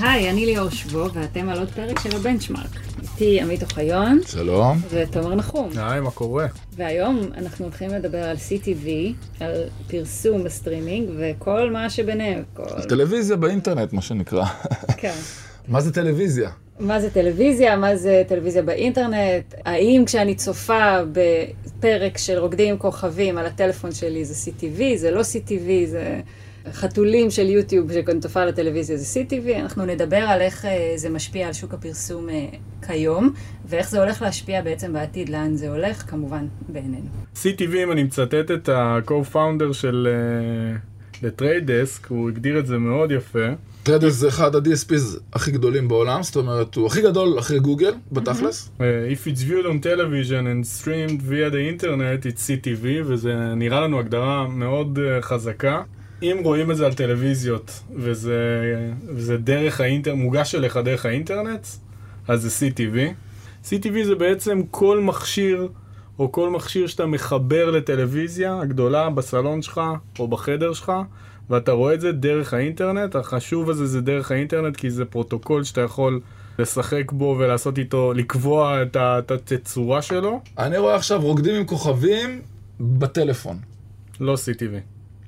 [0.00, 2.70] היי, אני ליאור שבו, ואתם על עוד פרק של הבנצ'מארק.
[3.02, 4.20] איתי עמית אוחיון.
[4.26, 4.78] שלום.
[4.90, 5.70] ותומר נחום.
[5.76, 6.46] היי, מה קורה?
[6.76, 8.88] והיום אנחנו הולכים לדבר על CTV,
[9.40, 9.52] על
[9.90, 12.42] פרסום בסטרימינג, וכל מה שביניהם.
[12.54, 12.82] כל...
[12.88, 14.44] טלוויזיה באינטרנט, מה שנקרא.
[14.96, 15.14] כן.
[15.68, 16.50] מה זה טלוויזיה?
[16.80, 23.38] מה זה טלוויזיה, מה זה טלוויזיה באינטרנט, האם כשאני צופה בפרק של רוקדים עם כוכבים
[23.38, 26.20] על הטלפון שלי זה CTV, זה לא CTV, זה
[26.72, 31.10] חתולים של יוטיוב שכשאני צופה על הטלוויזיה זה CTV, אנחנו נדבר על איך אה, זה
[31.10, 32.46] משפיע על שוק הפרסום אה,
[32.86, 33.32] כיום,
[33.68, 37.06] ואיך זה הולך להשפיע בעצם בעתיד, לאן זה הולך, כמובן בעינינו.
[37.34, 40.08] CTV, אם אני מצטט את ה-co-founder של
[41.22, 43.48] The Trade Desk, הוא הגדיר את זה מאוד יפה.
[43.82, 48.70] טרדס זה אחד ה-DSPs הכי גדולים בעולם, זאת אומרת, הוא הכי גדול אחרי גוגל, בתכלס.
[48.78, 48.80] Uh,
[49.14, 53.98] If it's viewed on television and streamed via the internet, it's CTV, וזה נראה לנו
[53.98, 55.82] הגדרה מאוד uh, חזקה.
[56.22, 58.38] אם רואים את זה על טלוויזיות, וזה,
[59.08, 61.66] וזה דרך האינטרנט, מוגש אליך דרך האינטרנט,
[62.28, 62.96] אז זה CTV.
[63.64, 65.68] CTV זה בעצם כל מכשיר,
[66.18, 69.80] או כל מכשיר שאתה מחבר לטלוויזיה הגדולה בסלון שלך,
[70.18, 70.92] או בחדר שלך,
[71.50, 73.16] ואתה רואה את זה דרך האינטרנט.
[73.16, 76.20] החשוב הזה זה דרך האינטרנט, כי זה פרוטוקול שאתה יכול
[76.58, 80.40] לשחק בו ולעשות איתו, לקבוע את התצורה שלו.
[80.58, 82.40] אני רואה עכשיו רוקדים עם כוכבים
[82.80, 83.58] בטלפון.
[84.20, 84.74] לא CTV.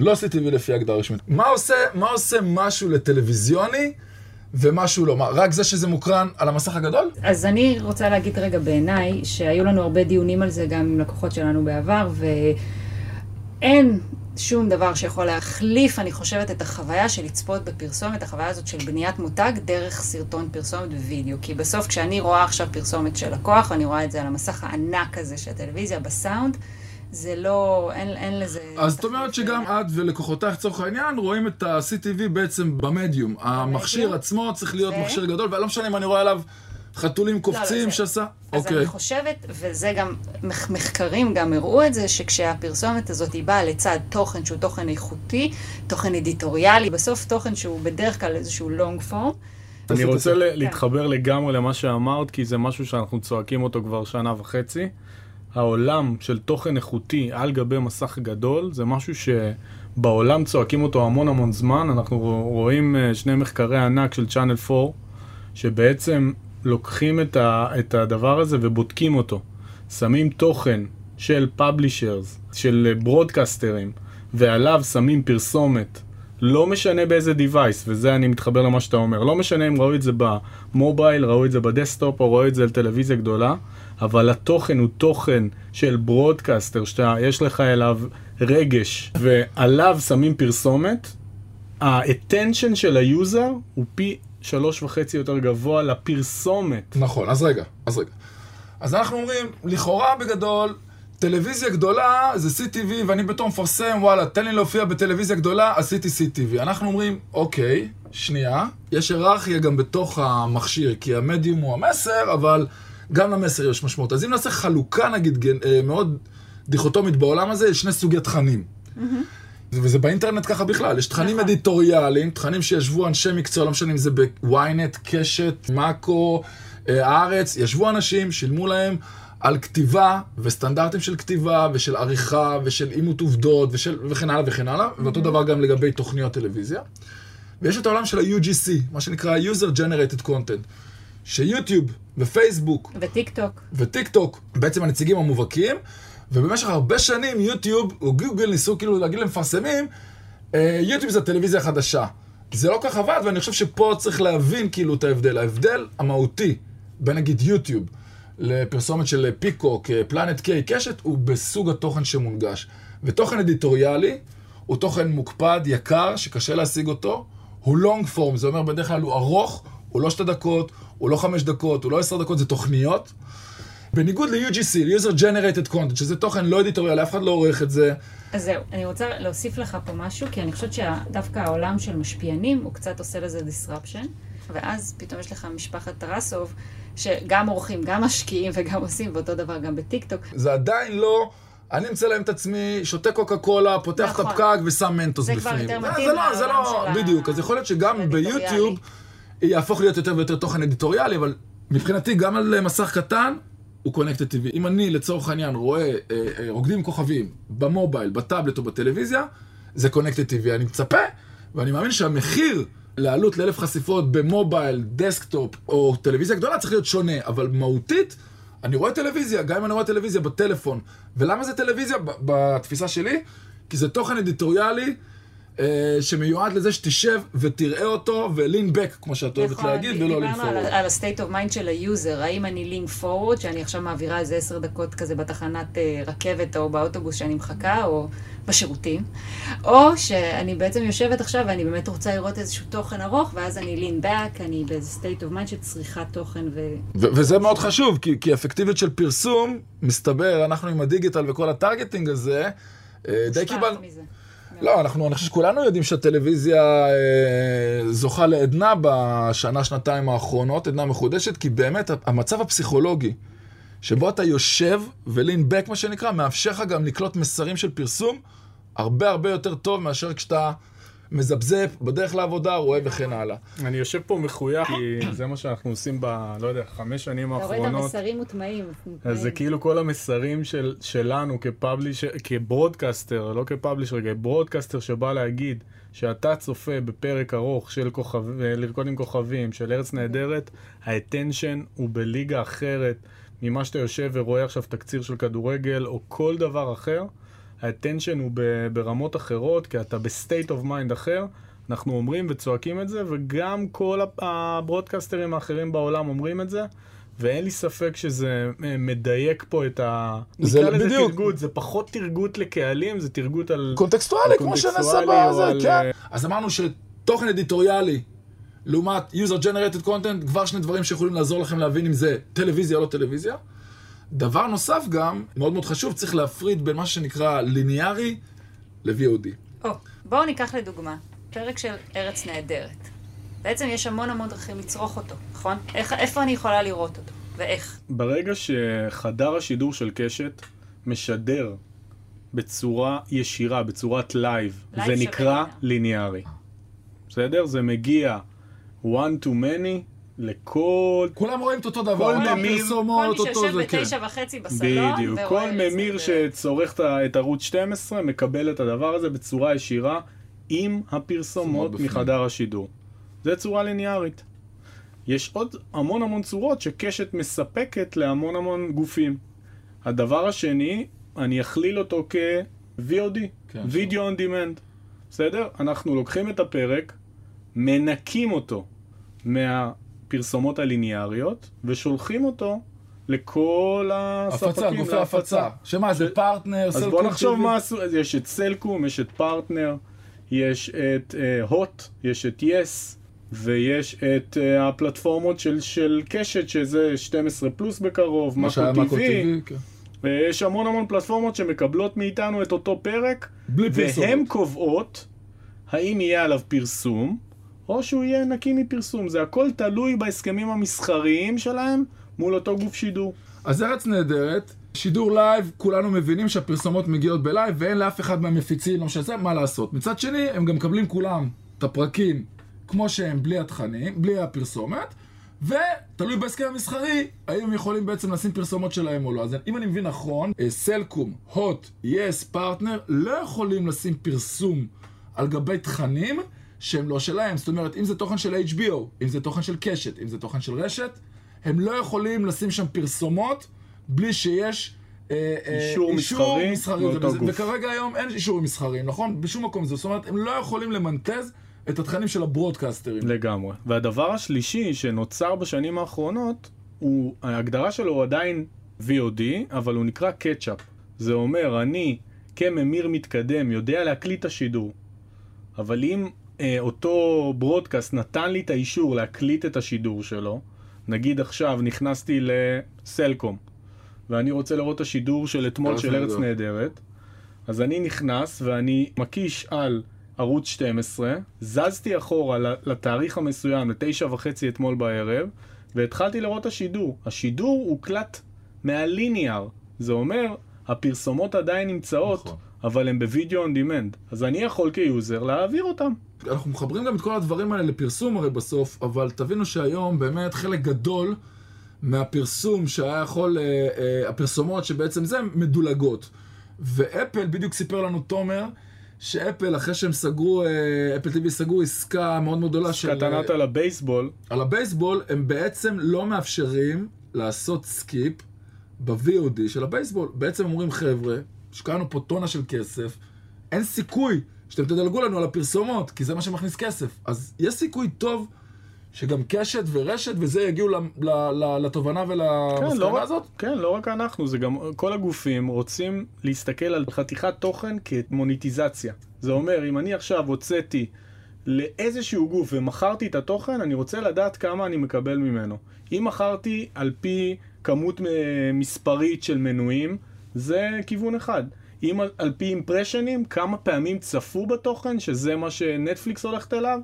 [0.00, 1.20] לא CTV לפי הגדרה רשמית.
[1.28, 3.93] מה עושה, מה עושה משהו לטלוויזיוני
[4.55, 5.17] ומשהו לא?
[5.17, 7.11] מה, רק זה שזה מוקרן על המסך הגדול?
[7.23, 11.33] אז אני רוצה להגיד רגע בעיניי, שהיו לנו הרבה דיונים על זה גם עם לקוחות
[11.33, 12.09] שלנו בעבר,
[13.61, 14.00] ואין
[14.36, 19.19] שום דבר שיכול להחליף, אני חושבת, את החוויה של לצפות בפרסומת, החוויה הזאת של בניית
[19.19, 21.36] מותג דרך סרטון פרסומת ווידאו.
[21.42, 25.19] כי בסוף כשאני רואה עכשיו פרסומת של לקוח, אני רואה את זה על המסך הענק
[25.19, 26.56] הזה של הטלוויזיה, בסאונד,
[27.12, 28.60] זה לא, אין, אין לזה...
[28.78, 33.34] אז זאת אומרת שגם את ולקוחותייך, לצורך העניין, רואים את ה-CTV בעצם במדיום.
[33.41, 36.42] המכשיר עצמו צריך להיות מכשיר גדול, ולא משנה אם אני רואה עליו
[36.95, 38.27] חתולים קופצים לא, לא, שעשה...
[38.53, 38.77] אז אוקיי.
[38.78, 43.99] אני חושבת, וזה גם, מח- מחקרים גם הראו את זה, שכשהפרסומת הזאת היא באה לצד
[44.09, 45.53] תוכן שהוא תוכן איכותי,
[45.87, 49.34] תוכן אדיטוריאלי, בסוף תוכן שהוא בדרך כלל איזשהו long form,
[49.91, 50.39] אני רוצה כן.
[50.39, 54.89] ל- להתחבר לגמרי למה שאמרת, כי זה משהו שאנחנו צועקים אותו כבר שנה וחצי.
[55.55, 61.53] העולם של תוכן איכותי על גבי מסך גדול, זה משהו שבעולם צועקים אותו המון המון
[61.53, 61.91] זמן.
[61.91, 62.19] אנחנו
[62.53, 64.93] רואים אה, שני מחקרי ענק של צ'אנל 4,
[65.55, 66.33] שבעצם
[66.65, 69.41] לוקחים את, ה- את הדבר הזה ובודקים אותו.
[69.91, 70.81] שמים תוכן
[71.17, 73.93] של פאבלישרס, של ברודקסטרים,
[74.34, 76.01] ועליו שמים פרסומת.
[76.41, 79.25] לא משנה באיזה device, וזה אני מתחבר למה שאתה אומר.
[79.25, 80.12] לא משנה אם ראו את זה
[80.75, 83.55] במובייל, ראו את זה בדסקטופ, או ראו את זה על טלוויזיה גדולה,
[84.01, 87.99] אבל התוכן הוא תוכן של broadcaster, שיש לך אליו
[88.41, 91.09] רגש, ועליו שמים פרסומת,
[91.81, 96.97] ה-attention של ה user הוא פי שלוש וחצי יותר גבוה לפרסומת.
[96.97, 98.10] נכון, אז רגע, אז רגע.
[98.80, 100.75] אז אנחנו אומרים, לכאורה בגדול,
[101.19, 106.62] טלוויזיה גדולה זה CTV, ואני בתור מפרסם, וואלה, תן לי להופיע בטלוויזיה גדולה, עשיתי CTV.
[106.62, 112.66] אנחנו אומרים, אוקיי, שנייה, יש היררכיה גם בתוך המכשיר, כי המדיום הוא המסר, אבל
[113.12, 114.12] גם למסר יש משמעות.
[114.12, 116.19] אז אם נעשה חלוקה, נגיד, אה, מאוד
[116.69, 118.64] דיכוטומית בעולם הזה, יש שני סוגי תכנים.
[119.72, 121.41] וזה באינטרנט ככה בכלל, יש תכנים נכון.
[121.41, 126.43] אדיטוריאליים, תכנים שישבו אנשי מקצוע, לא משנה אם זה בוויינט, קשת, מאקו,
[126.88, 128.97] אה, הארץ, ישבו אנשים, שילמו להם
[129.41, 134.88] על כתיבה וסטנדרטים של כתיבה ושל עריכה ושל אימות עובדות ושל, וכן הלאה וכן הלאה,
[134.99, 136.81] ואותו דבר גם לגבי תוכניות טלוויזיה.
[137.62, 140.66] ויש את העולם של ה-UGC, מה שנקרא user generated content,
[141.25, 143.60] שיוטיוב ופייסבוק וטיק טוק.
[143.72, 145.77] וטיק טוק, בעצם הנציגים המובהקים,
[146.32, 149.87] ובמשך הרבה שנים יוטיוב או גוגל ניסו כאילו להגיד למפרסמים,
[150.54, 152.06] "אה, יוטיוב זה טלוויזיה חדשה.
[152.53, 155.38] זה לא כך עבד, ואני חושב שפה צריך להבין כאילו את ההבדל.
[155.38, 156.56] ההבדל המהותי
[157.00, 157.84] בין נגיד יוטיוב
[158.38, 162.66] לפרסומת של פיקוק, פלנט קיי, קשת, הוא בסוג התוכן שמונגש.
[163.04, 164.19] ותוכן אדיטוריאלי
[164.66, 167.27] הוא תוכן מוקפד, יקר, שקשה להשיג אותו,
[167.60, 171.16] הוא לונג פורם, זה אומר בדרך כלל הוא ארוך, הוא לא שתי דקות, הוא לא
[171.16, 173.12] חמש דקות, הוא לא עשר דקות, זה תוכניות.
[173.94, 177.94] בניגוד ל-UGC, user generated content, שזה תוכן לא אדיטוריאלי, אף אחד לא עורך את זה.
[178.33, 182.60] אז זהו, אני רוצה להוסיף לך פה משהו, כי אני חושבת שדווקא העולם של משפיענים,
[182.62, 184.06] הוא קצת עושה לזה disruption,
[184.53, 186.54] ואז פתאום יש לך משפחת טרסוב,
[186.97, 190.21] שגם עורכים, גם משקיעים וגם עושים, ואותו דבר גם בטיקטוק.
[190.34, 191.30] זה עדיין לא...
[191.72, 194.27] אני מצלם את עצמי, שותה קוקה קולה, פותח את נכון.
[194.27, 195.62] הפקק ושם מנטוס זה כבר בפנים.
[195.71, 197.28] יותר זה- מתאים זה לא, זה לעולם לא, של ה- בדיוק.
[197.28, 198.10] אז יכול להיות שגם.
[198.10, 198.78] ביוטיוב
[199.42, 201.34] יהפוך להיות יותר ויותר תוכן אדיטוריאלי, אבל
[201.71, 203.34] מבחינתי גם על מסך קטן,
[203.83, 204.51] הוא connected TV.
[204.55, 209.25] אם אני לצורך העניין רואה אה, אה, רוקדים כוכבים במובייל, בטאבלט או בטלוויזיה,
[209.75, 210.55] זה connected TV.
[210.55, 210.97] אני מצפה,
[211.55, 212.65] ואני מאמין שהמחיר
[212.97, 218.17] לעלות לאלף חשיפות במובייל, דסקטופ או טלוויזיה גדולה צריך להיות שונה, אבל מהותית,
[218.65, 220.81] אני רואה טלוויזיה, גם אם אני רואה טלוויזיה בטלפון.
[221.17, 223.23] ולמה זה טלוויזיה בתפיסה שלי?
[223.71, 224.95] כי זה תוכן אדיטוריאלי.
[225.60, 230.21] אה, שמיועד לזה שתשב ותראה אותו ו lean back, כמו שאת אוהבת נכון, להגיד, ולא
[230.21, 233.83] lean דיברנו על, ה-state of mind של ה user, האם אני lean forward, שאני עכשיו
[233.83, 238.09] מעבירה איזה עשר דקות כזה בתחנת אה, רכבת או באוטובוס שאני מחכה, או
[238.47, 239.03] בשירותים,
[239.65, 244.01] או שאני בעצם יושבת עכשיו ואני באמת רוצה לראות איזשהו תוכן ארוך, ואז אני lean
[244.03, 246.60] back, אני באיזה state of mind של צריכת תוכן ו...
[246.95, 252.09] ו- וזה מאוד חשוב, כי, כי אפקטיביות של פרסום, מסתבר, אנחנו עם הדיגיטל וכל הטרגטינג
[252.09, 252.51] הזה,
[253.09, 253.81] אה, די קיבלנו...
[253.87, 254.01] מזה.
[254.60, 261.37] לא, אנחנו, אני חושב שכולנו יודעים שהטלוויזיה אה, זוכה לעדנה בשנה, שנתיים האחרונות, עדנה מחודשת,
[261.37, 263.14] כי באמת המצב הפסיכולוגי,
[263.81, 268.21] שבו אתה יושב ולין בק, מה שנקרא, מאפשר לך גם לקלוט מסרים של פרסום
[268.76, 270.52] הרבה הרבה יותר טוב מאשר כשאתה
[271.12, 273.37] מזפזפ בדרך לעבודה, רואה וכן הלאה.
[273.64, 276.06] אני יושב פה מחויך, כי זה מה שאנחנו עושים ב...
[276.40, 277.82] לא יודע, חמש שנים אתה רואה את האחרונות.
[277.82, 278.64] המסרים מוטמעים.
[279.04, 286.37] אז זה כאילו כל המסרים של, שלנו כפאבלישר, כברודקאסטר, לא כפאבלישר, כברודקאסטר שבא להגיד שאתה
[286.37, 290.50] צופה בפרק ארוך של כוכב, לרקוד עם כוכבים, של ארץ נהדרת,
[290.85, 292.97] ה attention הוא בליגה אחרת
[293.42, 297.04] ממה שאתה יושב ורואה עכשיו תקציר של כדורגל או כל דבר אחר.
[297.62, 298.30] ה attention הוא
[298.73, 301.26] ברמות אחרות, כי אתה ב state of mind אחר.
[301.70, 304.06] אנחנו אומרים וצועקים את זה, וגם כל ה-
[304.59, 306.62] הברודקאסטרים האחרים בעולם אומרים את זה.
[307.20, 310.18] ואין לי ספק שזה אה, מדייק פה את ה...
[310.38, 311.11] זה נקרא לזה בדיוק.
[311.11, 313.75] טרגוט, זה פחות טרגוט לקהלים, זה טרגוט על...
[313.76, 315.68] קונטקסטואלי, כמו שנעשה בזה, על, כן.
[315.68, 318.02] אה, אז אמרנו שתוכן אדיטוריאלי,
[318.66, 322.82] לעומת user generated content, כבר שני דברים שיכולים לעזור לכם להבין אם זה טלוויזיה או
[322.82, 323.37] לא טלוויזיה.
[324.12, 328.16] דבר נוסף גם, מאוד מאוד חשוב, צריך להפריד בין מה שנקרא ליניארי
[328.85, 329.28] ל-VOD.
[329.64, 329.70] או,
[330.04, 330.97] בואו ניקח לדוגמה,
[331.30, 332.88] פרק של ארץ נהדרת.
[333.42, 335.56] בעצם יש המון המון דרכים לצרוך אותו, נכון?
[335.75, 337.12] איך, איפה אני יכולה לראות אותו?
[337.37, 337.80] ואיך?
[337.88, 340.42] ברגע שחדר השידור של קשת
[340.87, 341.54] משדר
[342.35, 346.11] בצורה ישירה, בצורת לייב, זה נקרא linear.
[346.11, 346.23] ליניארי.
[347.09, 347.47] בסדר?
[347.47, 348.18] זה מגיע
[348.85, 351.09] one to many לכל...
[351.14, 353.78] כולם רואים את אותו דבר, כל ממיר- פרסומות, כל מי שיושב כן.
[353.78, 355.18] בתשע וחצי בסלון, בדיוק.
[355.18, 360.00] ורואה כל את זה ממיר שצורך את ערוץ 12 מקבל את הדבר הזה בצורה ישירה
[360.49, 361.80] עם הפרסומות.
[361.80, 362.68] מחדר השידור.
[363.25, 364.23] זה צורה ליניארית.
[365.06, 369.16] יש עוד המון המון צורות שקשת מספקת להמון המון גופים.
[369.85, 373.18] הדבר השני, אני אכליל אותו כ-VOD,
[373.49, 374.61] כן, Video on Demand.
[375.11, 375.49] בסדר?
[375.61, 376.92] אנחנו לוקחים את הפרק,
[377.56, 378.64] מנקים אותו
[380.12, 382.61] מהפרסומות הליניאריות, ושולחים אותו
[383.09, 384.49] לכל הספקים.
[384.49, 384.97] הפצה, גופי.
[384.97, 385.49] הפצה.
[385.64, 387.38] שמה, זה פרטנר, אז סלקום בוא נחשוב?
[387.38, 389.76] מה עשו, אז יש את סלקום, יש את פרטנר,
[390.30, 391.14] יש את
[391.49, 392.99] הוט, יש את יס,
[393.32, 399.54] ויש את אה, הפלטפורמות של, של קשת, שזה 12 פלוס בקרוב, TV, TV, כן.
[400.02, 403.28] ויש המון המון פלטפורמות שמקבלות מאיתנו את אותו פרק.
[403.56, 405.06] והן קובעות
[405.70, 407.18] האם יהיה עליו פרסום,
[407.68, 409.09] או שהוא יהיה נקי מפרסום.
[409.09, 411.85] זה הכל תלוי בהסכמים המסחריים שלהם
[412.18, 413.14] מול אותו גוף שידור.
[413.44, 418.87] אז ארץ נהדרת, שידור לייב, כולנו מבינים שהפרסומות מגיעות בלייב ואין לאף אחד מהמפיצים, לא
[418.87, 419.73] משנה מה לעשות.
[419.73, 421.28] מצד שני, הם גם מקבלים כולם
[421.59, 422.25] את הפרקים
[422.69, 424.95] כמו שהם, בלי התכנים, בלי הפרסומת,
[425.42, 429.25] ותלוי בהסכם המסחרי, האם הם יכולים בעצם לשים פרסומות שלהם או לא.
[429.25, 434.66] אז אם אני מבין נכון, אה, סלקום, הוט, יס, פרטנר, לא יכולים לשים פרסום
[435.14, 436.21] על גבי תכנים
[436.62, 437.37] שהם לא שלהם.
[437.37, 440.40] זאת אומרת, אם זה תוכן של HBO, אם זה תוכן של קשת, אם זה תוכן
[440.40, 440.90] של רשת,
[441.45, 443.47] הם לא יכולים לשים שם פרסומות
[443.88, 444.75] בלי שיש...
[445.11, 447.28] אה, אה, אישור מסחרי מסחרי לאותו וזה- גוף.
[447.31, 449.21] וכרגע היום אין אישורים מסחריים, נכון?
[449.21, 449.76] בשום מקום זה.
[449.76, 451.33] זאת אומרת, הם לא יכולים למנטז
[451.69, 453.07] את התכנים של הברודקאסטרים.
[453.09, 453.52] לגמרי.
[453.66, 458.45] והדבר השלישי שנוצר בשנים האחרונות, הוא, ההגדרה שלו הוא עדיין
[458.81, 460.61] VOD, אבל הוא נקרא קטשאפ.
[460.99, 461.99] זה אומר, אני
[462.37, 464.73] כממיר מתקדם יודע להקליט את השידור,
[465.59, 466.09] אבל אם
[466.59, 470.41] אותו ברודקאסט נתן לי את האישור להקליט את השידור שלו,
[470.89, 473.37] נגיד עכשיו נכנסתי לסלקום,
[474.11, 476.81] ואני רוצה לראות את השידור של אתמול ארץ של ארץ נהדרת.
[477.47, 479.83] אז אני נכנס ואני מקיש על
[480.19, 485.29] ערוץ 12, זזתי אחורה לתאריך המסוים, לתשע וחצי אתמול בערב,
[485.75, 486.99] והתחלתי לראות את השידור.
[487.07, 488.21] השידור הוקלט
[488.65, 489.49] מהליניאר.
[489.79, 490.35] זה אומר,
[490.67, 492.39] הפרסומות עדיין נמצאות, נכון.
[492.65, 493.97] אבל הן בווידאו on demand.
[494.11, 495.93] אז אני יכול כ user להעביר אותם.
[496.31, 500.61] אנחנו מחברים גם את כל הדברים האלה לפרסום הרי בסוף, אבל תבינו שהיום באמת חלק
[500.61, 501.14] גדול
[501.83, 506.11] מהפרסום שהיה יכול, אה, אה, הפרסומות שבעצם זה מדולגות.
[506.59, 508.45] ואפל בדיוק סיפר לנו תומר,
[508.99, 512.95] שאפל, אחרי שהם סגרו, אה, אפל TV סגרו עסקה מאוד מאוד גדולה של...
[512.95, 518.12] קטנת על הבייסבול, על הבייסבול, הם בעצם לא מאפשרים לעשות skip
[518.81, 520.09] ב-VOD של הבייסבול.
[520.14, 521.17] בעצם אומרים, חבר'ה,
[521.52, 522.97] השקענו פה טונה של כסף,
[523.52, 524.21] אין סיכוי
[524.52, 526.99] שאתם תדלגו לנו על הפרסומות, כי זה מה שמכניס כסף.
[527.04, 528.26] אז יש סיכוי טוב
[528.92, 533.26] שגם קשת ורשת וזה יגיעו ל- ל- ל- לתובנה כן, ולמסקנה לא, רק- הזאת.
[533.38, 538.92] כן, לא רק אנחנו, זה גם כל הגופים רוצים להסתכל על חתיכת תוכן כמוניטיזציה.
[539.21, 540.87] זה אומר, אם אני עכשיו הוצאתי
[541.47, 545.56] לאיזשהו גוף ומכרתי את התוכן, אני רוצה לדעת כמה אני מקבל ממנו.
[545.92, 548.06] אם מכרתי על פי כמות אה,
[548.54, 549.97] מספרית של מנויים,
[550.35, 551.42] זה כיוון אחד.
[551.83, 556.81] אם על, פי impressions, כמה פעמים צפו בתוכן, שזה מה שנטפליקס הולכת אליו,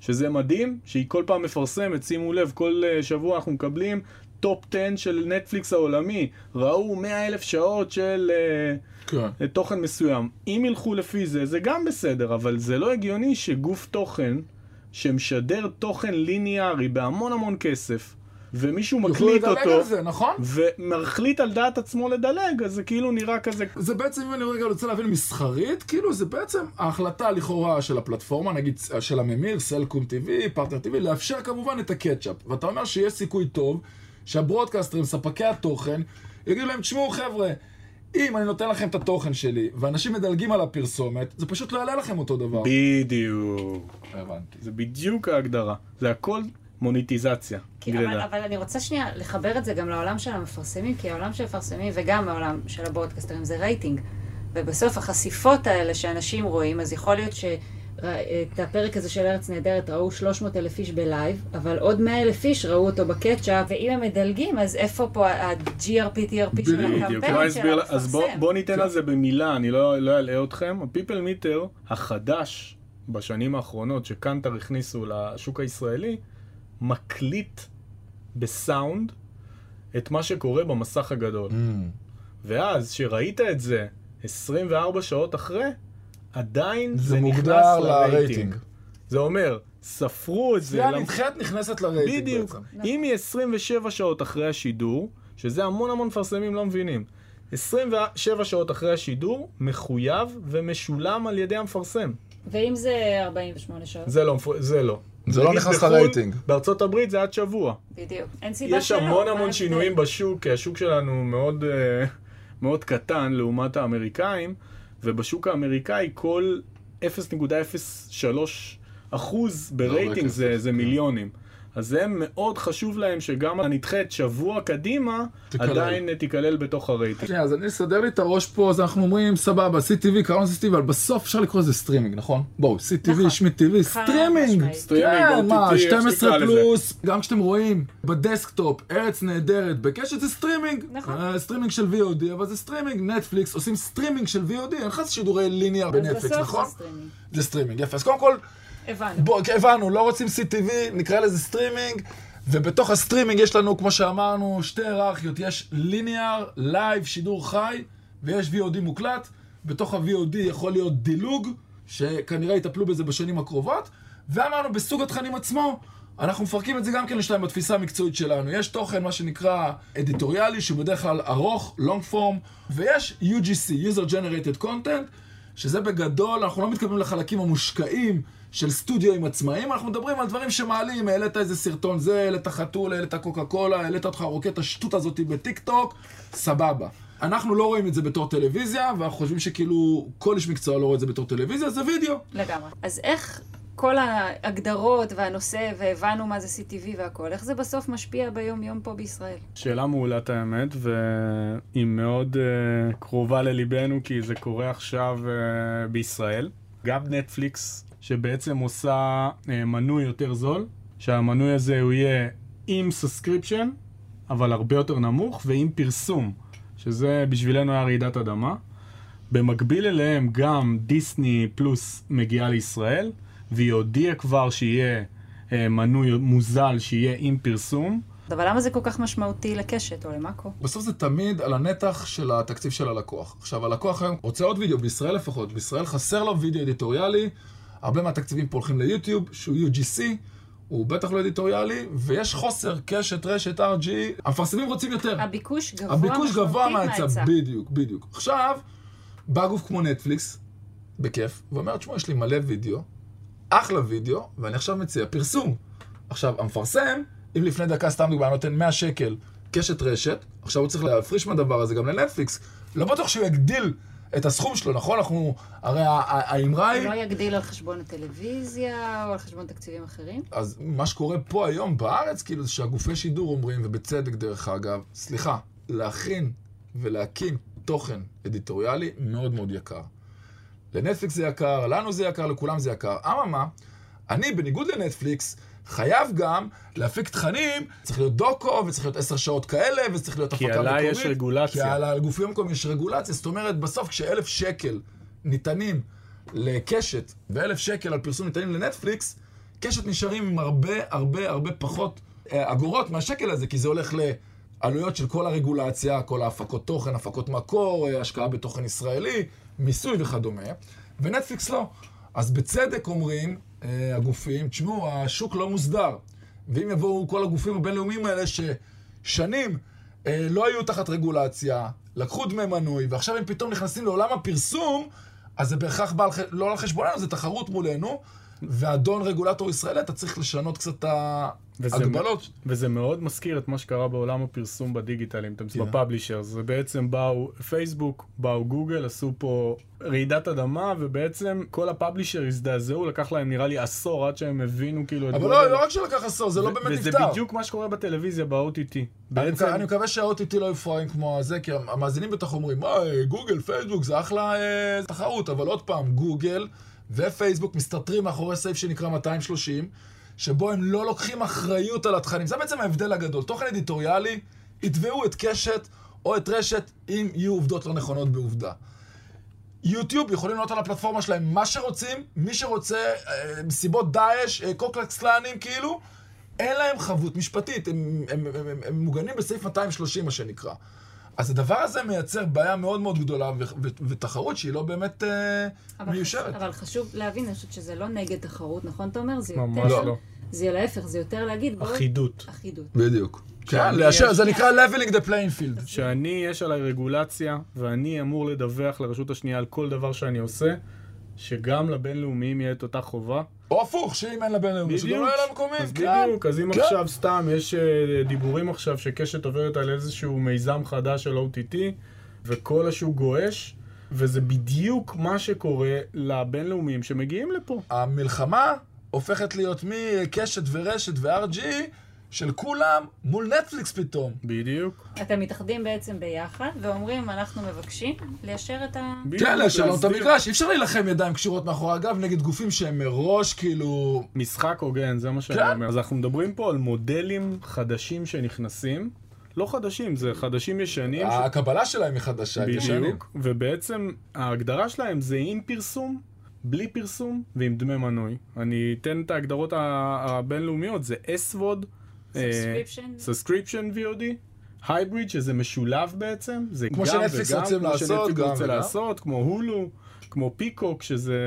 [0.00, 4.00] שזה מדהים, שהיא כל פעם מפרסמת, שימו לב, כל אה, שבוע אנחנו מקבלים
[4.40, 8.76] top 10 של נטפליקס העולמי, ראו 100 אלף שעות של אה,
[9.06, 9.46] כן.
[9.46, 10.28] תוכן מסוים.
[10.46, 14.36] אם ילכו לפי זה, זה גם בסדר, אבל זה לא הגיוני שגוף תוכן
[14.92, 18.14] שמשדר תוכן ליניארי בהמון המון כסף,
[18.54, 20.34] ומישהו מקליט אותו, על זה, נכון?
[20.40, 23.64] ומחליט על דעת עצמו לדלג, אז זה כאילו נראה כזה...
[23.76, 28.52] זה בעצם, אם אני רגע רוצה להבין מסחרית, כאילו זה בעצם ההחלטה לכאורה של הפלטפורמה,
[28.52, 32.36] נגיד של הממיר, סלקום TV, פרטנר TV, לאפשר כמובן את ה catch-up.
[32.46, 33.80] ואתה אומר שיש סיכוי טוב
[34.24, 36.00] שה broadcasters, ספקי התוכן,
[36.46, 37.50] יגידו להם, תשמעו חבר'ה,
[38.16, 41.96] אם אני נותן לכם את התוכן שלי, ואנשים מדלגים על הפרסומת, זה פשוט לא יעלה
[41.96, 42.62] לכם אותו דבר.
[42.64, 43.92] בדיוק.
[44.14, 44.58] הבנתי.
[44.60, 45.74] זה בדיוק ההגדרה.
[46.00, 46.42] זה הכל
[46.80, 47.58] מוניטיזציה.
[47.80, 47.98] כי.
[47.98, 51.42] אבל, אבל אני רוצה שנייה לחבר את זה גם לעולם של המפרסמים, כי העולם של
[51.42, 54.00] המפרסמים וגם העולם של ה broadcasters זה רייטינג.
[54.52, 60.10] ובסוף החשיפות האלה שאנשים רואים, אז יכול להיות שאת הפרק הזה של ארץ נהדרת ראו
[60.10, 64.00] 300 אלף איש בלייב, אבל עוד 100 אלף איש ראו אותו ב catch-up, ואם הם
[64.00, 68.40] מדלגים, אז איפה פה ה-GRP-TRP של הקמפיין של אסביר, אז בוא, המפרסם?
[68.40, 70.78] בוא ניתן על זה במילה, אני לא, לא אלאה אתכם.
[70.82, 76.16] ה people meter החדש בשנים האחרונות שקנטר הכניסו לשוק הישראלי,
[76.80, 77.60] מקליט
[78.36, 79.12] בסאונד
[79.96, 81.50] את מה שקורה במסך הגדול.
[81.50, 81.54] Mm.
[82.44, 83.86] ואז, שראית את זה
[84.24, 85.64] 24 שעות אחרי,
[86.32, 88.14] עדיין זה זה, נכנס לרייטינג.
[88.14, 88.54] לרייטינג.
[89.08, 90.68] זה אומר, ספרו את זה.
[90.68, 92.50] צפייה למ- נדחית נכנסת לרייטינג בדיוק.
[92.54, 92.84] בעצם.
[92.84, 97.04] אם היא 27 שעות אחרי השידור, שזה המון המון מפרסמים לא מבינים,
[97.52, 102.12] 27 שעות אחרי השידור, מחויב ומשולם על ידי המפרסם.
[102.50, 102.94] ואם זה
[103.24, 104.08] 48 שעות?
[104.10, 105.00] זה לא, זה לא.
[105.30, 106.34] זה לא נכנס בחו"ל, לרייטינג.
[106.46, 107.74] בארצות הברית זה עד שבוע.
[107.94, 108.28] בדיוק.
[108.42, 108.96] אין סיבה יש שלא.
[108.98, 109.52] המון מה המון ההבדל?
[109.52, 112.04] שינויים בשוק, כי השוק שלנו מאוד, אה,
[112.62, 114.54] מאוד קטן לעומת האמריקאים,
[115.04, 116.58] ובשוק האמריקאי כל
[117.02, 117.06] 0.03
[119.10, 120.76] אחוז ברייטינג כסף, זה, זה כן.
[120.76, 121.28] מיליונים.
[121.78, 125.70] אז זה מאוד חשוב להם שגם הנדחית שבוע קדימה, תיכלל.
[125.70, 127.26] עדיין תיכלל בתוך הרייטינג.
[127.26, 130.54] שנייה, אז אני אסדר לי את הראש פה, אז אנחנו אומרים, סבבה, CTV, קראנו לזה
[130.60, 132.42] CTV, אבל בסוף אפשר לקרוא לזה סטרימינג, נכון?
[132.58, 133.30] בואו, CTV, נכון.
[133.30, 134.72] CTV, סטרימינג!
[134.72, 136.46] סטרימינג, כן, מה, OTT, איך 12 שתקרא לזה.
[136.46, 140.84] פלוס, גם כשאתם רואים בדסקטופ, ארץ נהדרת, בקשת זה סטרימינג.
[140.92, 141.14] נכון.
[141.14, 145.50] אה, סטרימינג של VOD, אבל זה סטרימינג, נטפליקס עושים סטרימינג של VOD, אין לך שידורי
[145.50, 146.64] ליניאר בנטפליקס, נכון?
[146.64, 147.08] זה סטרימינג.
[147.32, 147.96] זה סטרימינג, יפה.
[147.96, 148.36] אז קודם כל,
[148.88, 149.24] הבנו.
[149.24, 152.02] בוא, כי הבנו, לא רוצים CTV, נקרא לזה סטרימינג,
[152.48, 157.84] ובתוך הסטרימינג יש לנו, כמו שאמרנו, שתי היררכיות, יש ליניאר, לייב, שידור חי,
[158.22, 159.28] ויש VOD מוקלט.
[159.64, 161.48] בתוך ה-VOD יכול להיות דילוג,
[161.86, 163.90] שכנראה יטפלו בזה בשנים הקרובות,
[164.28, 165.80] ואמרנו, בסוג התכנים עצמו,
[166.20, 168.50] אנחנו מפרקים את זה גם כן לשתיים בתפיסה המקצועית שלנו.
[168.50, 172.36] יש תוכן, מה שנקרא אדיטוריאלי, שהוא בדרך כלל ארוך, long form,
[172.70, 175.10] ויש UGC, user generated content,
[175.56, 181.08] שזה בגדול, אנחנו לא מתכוונים לחלקים המושקעים של סטודיו עצמאיים, אנחנו מדברים על דברים שמעלים,
[181.08, 185.58] העלית איזה סרטון זה, העלית חתול, העלית קוקה קולה, העלית אותך רוקט השטות הזאת בטיק
[185.58, 185.94] טוק,
[186.32, 186.88] סבבה.
[187.22, 190.94] אנחנו לא רואים את זה בתור טלוויזיה, ואנחנו חושבים שכאילו כל איש מקצוע לא רואה
[190.94, 192.14] את זה בתור טלוויזיה, זה וידאו.
[192.32, 192.70] לגמרי.
[192.82, 193.40] אז איך
[193.74, 199.36] כל ההגדרות והנושא, והבנו מה זה CTV והכל, איך זה בסוף משפיע ביום-יום פה בישראל?
[199.54, 206.50] שאלה מעולה את האמת, והיא מאוד uh, קרובה לליבנו, כי זה קורה עכשיו uh, בישראל.
[206.86, 210.66] גם נטפליקס, שבעצם עושה uh, מנוי יותר זול,
[210.98, 212.28] שהמנוי הזה הוא יהיה
[212.66, 213.70] עם subscription,
[214.30, 216.32] אבל הרבה יותר נמוך, ועם פרסום,
[216.76, 218.54] שזה בשבילנו היה רעידת אדמה.
[219.32, 223.12] במקביל אליהם גם דיסני פלוס מגיעה לישראל,
[223.52, 225.04] והיא הודיעה כבר שיהיה
[225.52, 228.00] אה, מנוי מוזל שיהיה עם פרסום.
[228.30, 230.52] אבל למה זה כל כך משמעותי לקשת או למאקו?
[230.62, 233.36] בסוף זה תמיד על הנתח של התקציב של הלקוח.
[233.40, 235.52] עכשיו, הלקוח היום רוצה עוד וידאו, בישראל לפחות.
[235.52, 237.30] בישראל חסר לו וידאו אדיטוריאלי,
[237.82, 240.02] הרבה מהתקציבים פה הולכים ליוטיוב, שהוא UGC,
[240.68, 243.88] הוא בטח לא אדיטוריאלי, ויש חוסר, קשת, רשת, RG,
[244.24, 245.20] המפרסמים רוצים יותר.
[245.20, 248.06] הביקוש גבוה הביקוש גבוה מההיצע, בדיוק, בדיוק.
[248.12, 248.58] עכשיו,
[249.28, 250.38] בא גוף כמו נטפליקס,
[250.98, 252.82] בכיף, ואומר, תשמעו, יש לי מלא וידאו,
[253.50, 255.56] אחלה וידאו, ואני עכשיו מציע פרסום.
[256.10, 257.02] עכשיו, המפרסם,
[257.36, 259.16] אם לפני דקה, סתם דוגמא, נותן 100 שקל
[259.50, 262.40] קשת רשת, עכשיו הוא צריך להפריש מהדבר הזה גם לנטפליקס.
[262.74, 263.74] לא בטוח שהוא יגדיל
[264.16, 264.98] את הסכום שלו, נכון?
[264.98, 266.82] אנחנו, הרי האמרה היא...
[266.82, 270.22] הוא לא יגדיל על חשבון הטלוויזיה או על חשבון תקציבים אחרים?
[270.30, 275.38] אז מה שקורה פה היום בארץ, כאילו, זה שהגופי שידור אומרים, ובצדק דרך אגב, סליחה,
[275.68, 276.32] להכין
[276.76, 279.82] ולהקים תוכן אדיטוריאלי מאוד מאוד יקר.
[280.74, 282.96] לנטפליקס זה יקר, לנו זה יקר, לכולם זה יקר.
[283.06, 283.46] אממה,
[284.10, 285.36] אני, בניגוד לנטפליקס,
[285.68, 290.44] חייב גם להפיק תכנים, צריך להיות דוקו, וצריך להיות עשר שעות כאלה, וצריך להיות כי
[290.44, 290.68] הפקה מקומית.
[290.68, 291.64] עליי יש רגולציה.
[291.64, 293.14] כי על הגופים המקומיים יש רגולציה.
[293.14, 294.80] זאת אומרת, בסוף כשאלף שקל
[295.24, 295.80] ניתנים
[296.32, 299.16] לקשת, ואלף שקל על פרסום ניתנים לנטפליקס,
[299.60, 302.00] קשת נשארים עם הרבה הרבה הרבה פחות
[302.32, 303.94] אה, אגורות מהשקל הזה, כי זה הולך
[304.62, 309.26] לעלויות של כל הרגולציה, כל ההפקות תוכן, הפקות מקור, אה, השקעה בתוכן ישראלי,
[309.58, 310.42] מיסוי וכדומה,
[311.00, 311.68] ונטפליקס לא.
[312.14, 315.96] אז בצדק אומרים הגופים, תשמעו, השוק לא מוסדר.
[316.48, 319.58] ואם יבואו כל הגופים הבינלאומיים האלה ששנים
[320.06, 324.88] אה, לא היו תחת רגולציה, לקחו דמי מנוי, ועכשיו הם פתאום נכנסים לעולם הפרסום,
[325.36, 328.02] אז זה בהכרח בא לא על חשבוננו, זה תחרות מולנו,
[328.42, 330.84] ואדון רגולטור ישראלי, אתה צריך לשנות קצת את
[331.60, 332.28] וזה ההגבלות.
[332.46, 335.60] וזה מאוד מזכיר את מה שקרה בעולם הפרסום בדיגיטל, אם אתם כן.
[335.64, 336.22] בפאבלישר.
[336.22, 343.12] זה בעצם באו פייסבוק, באו גוגל, עשו פה רעידת אדמה, ובעצם כל הפאבלישר הזדעזעו, לקח
[343.12, 346.04] להם נראה לי עשור עד שהם הבינו כאילו את אבל גודל- לא, לא רק שלקח
[346.04, 347.10] עשור, זה לא באמת וזה נפתר.
[347.10, 348.74] בדיוק מה שקורה בטלוויזיה, ב-OTT.
[348.76, 352.70] אני בעצם, מקווה- אני מקווה שה-OTT לא יפרעים כמו הזה, כי המאזינים בטח אומרים, "אה,
[353.08, 356.46] גוגל, פייסבוק, זה אחלה אה, תחרות, אבל עוד פעם, גוגל
[356.90, 359.68] ופייסבוק מסתתרים מאחורי סעיף שנקרא 230,
[360.16, 362.26] שבו הם לא לוקחים אחריות על התכנים.
[362.26, 363.22] זה בעצם ההבדל הגדול.
[363.22, 364.20] תוכן אדיטוריאלי,
[364.62, 365.68] יתבעו את קשת
[366.04, 368.52] או את רשת אם יהיו עובדות לא נכונות בעובדה.
[369.64, 374.98] יוטיוב יכולים לעלות על הפלטפורמה שלהם מה שרוצים, מי שרוצה, אה, מסיבות דאעש, אה, קוקלקס
[374.98, 375.80] קלאנים כאילו,
[376.38, 380.54] אין להם חבות משפטית, הם, הם, הם, הם, הם מוגנים בסעיף 230 מה שנקרא.
[381.18, 385.48] אז הדבר הזה מייצר בעיה מאוד מאוד גדולה ו- ו- ותחרות שהיא לא באמת אה,
[385.80, 386.34] אבל מיושרת.
[386.34, 389.20] אבל חשוב להבין, אני חושבת שזה לא נגד תחרות, נכון, תומר?
[389.20, 389.82] זה ממש יותר...
[389.84, 389.96] לא.
[390.32, 391.62] זה להפך, זה יותר להגיד...
[391.62, 392.26] אחידות.
[392.28, 392.66] אחידות.
[392.76, 393.22] בדיוק.
[393.46, 395.66] כן, יש- זה נקרא leveling the playing field.
[395.66, 400.54] שאני, יש עליי רגולציה, ואני אמור לדווח לרשות השנייה על כל דבר שאני עושה,
[401.18, 403.22] שגם לבינלאומיים יהיה את אותה חובה.
[403.50, 405.56] או הפוך, שאם אין לבינלאומי, שגם לא יהיה למקומי.
[405.58, 406.60] אז כן, בדיוק, אז אם כן.
[406.60, 411.56] עכשיו סתם יש אה, דיבורים עכשיו שקשת עוברת על איזשהו מיזם חדש של OTT,
[412.24, 413.54] וכל השוק גועש,
[413.92, 417.60] וזה בדיוק מה שקורה לבינלאומיים שמגיעים לפה.
[417.70, 418.52] המלחמה
[418.90, 421.38] הופכת להיות מקשת ורשת ו-RG
[422.10, 424.12] של כולם מול נטפליקס פתאום.
[424.24, 424.88] בדיוק.
[425.02, 427.94] אתם מתאחדים בעצם ביחד, ואומרים, אנחנו מבקשים
[428.24, 429.02] ליישר את ה...
[429.18, 429.84] כן, לשלום את.
[429.84, 434.02] המגרש, אי אפשר להילחם ידיים קשורות מאחורי הגב נגד גופים שהם מראש כאילו...
[434.14, 435.52] משחק הוגן, זה מה שאני כן.
[435.52, 435.68] אומר.
[435.68, 438.90] אז אנחנו מדברים פה על מודלים חדשים שנכנסים.
[439.36, 441.06] לא חדשים, זה חדשים ישנים.
[441.06, 442.82] הקבלה שלהם היא חדשה, הם ישנים.
[442.82, 446.00] בדיוק, ובעצם ההגדרה שלהם זה עם פרסום,
[446.44, 448.16] בלי פרסום ועם דמי מנוי.
[448.36, 451.66] אני אתן את ההגדרות הבינלאומיות, זה SVOD,
[452.14, 453.00] Subscription.
[453.08, 454.02] Subscription VOD,
[454.66, 458.54] Hybrid, שזה משולב בעצם, זה כמו גם שנטפליקס וגם, רוצים כמו לעשות, גם רוצה וגם.
[458.54, 459.68] לעשות, כמו הולו,
[460.10, 461.18] כמו פיקוק, שזה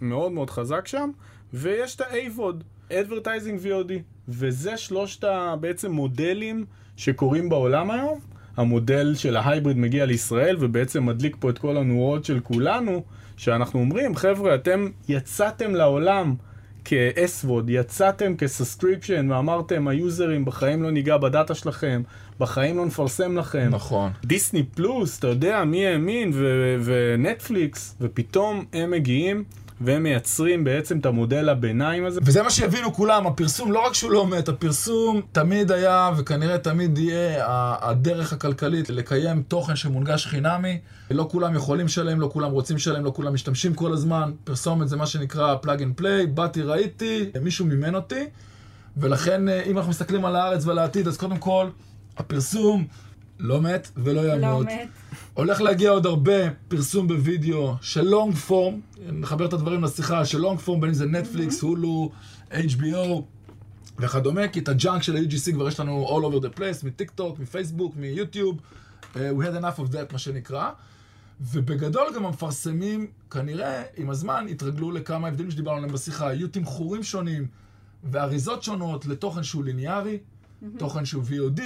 [0.00, 1.10] מאוד מאוד חזק שם,
[1.54, 3.92] ויש את ה-AVOD, Advertising VOD,
[4.28, 5.24] וזה שלושת
[5.60, 6.64] בעצם מודלים
[6.96, 8.20] שקורים בעולם היום.
[8.56, 13.04] המודל של ההייבריד מגיע לישראל ובעצם מדליק פה את כל הנורות של כולנו,
[13.36, 16.34] שאנחנו אומרים, חבר'ה, אתם יצאתם לעולם
[16.88, 22.02] כ-SVOD, יצאתם כ subscription ואמרתם, היוזרים בחיים לא ניגע בדאטה שלכם,
[22.40, 23.68] בחיים לא נפרסם לכם.
[23.70, 24.10] נכון.
[24.24, 29.44] דיסני פלוס, אתה יודע, מי האמין, ו- ונטפליקס, ופתאום הם מגיעים
[29.80, 32.20] והם מייצרים בעצם את המודל הביניים הזה.
[32.24, 36.98] וזה מה שיבינו כולם, הפרסום לא רק שהוא לא מת, הפרסום תמיד היה וכנראה תמיד
[36.98, 37.44] יהיה
[37.80, 40.78] הדרך הכלכלית לקיים תוכן שמונגש חינמי.
[41.10, 44.32] לא כולם יכולים לשלם, לא כולם רוצים לשלם, לא כולם משתמשים כל הזמן.
[44.44, 48.24] פרסומת זה מה שנקרא plug and play, באתי, ראיתי, מישהו מימן אותי.
[48.96, 51.68] ולכן אה, אם אנחנו מסתכלים על הארץ ועל העתיד, אז קודם כל,
[52.16, 52.86] הפרסום
[53.38, 54.66] לא מת ולא לא ימות.
[54.66, 54.88] מת.
[55.34, 58.80] הולך להגיע עוד הרבה פרסום בווידאו של long form,
[59.12, 62.10] נחבר את הדברים לשיחה, של long form, בין אם זה נטפליקס, הולו,
[62.50, 63.22] HBO
[63.98, 67.10] וכדומה, כי את ה junk של ה-UGC כבר יש לנו all over the place, מטיק
[67.10, 68.58] טוק, מפייסבוק, מיוטיוב,
[69.02, 70.70] uh, we had enough of that, מה שנקרא.
[71.40, 76.34] ובגדול גם המפרסמים, כנראה, עם הזמן, התרגלו לכמה הבדלים שדיברנו עליהם בשיחה.
[76.34, 77.46] יהיו תמחורים שונים
[78.04, 80.18] ואריזות שונות לתוכן שהוא ליניארי,
[80.78, 81.60] תוכן שהוא VOD,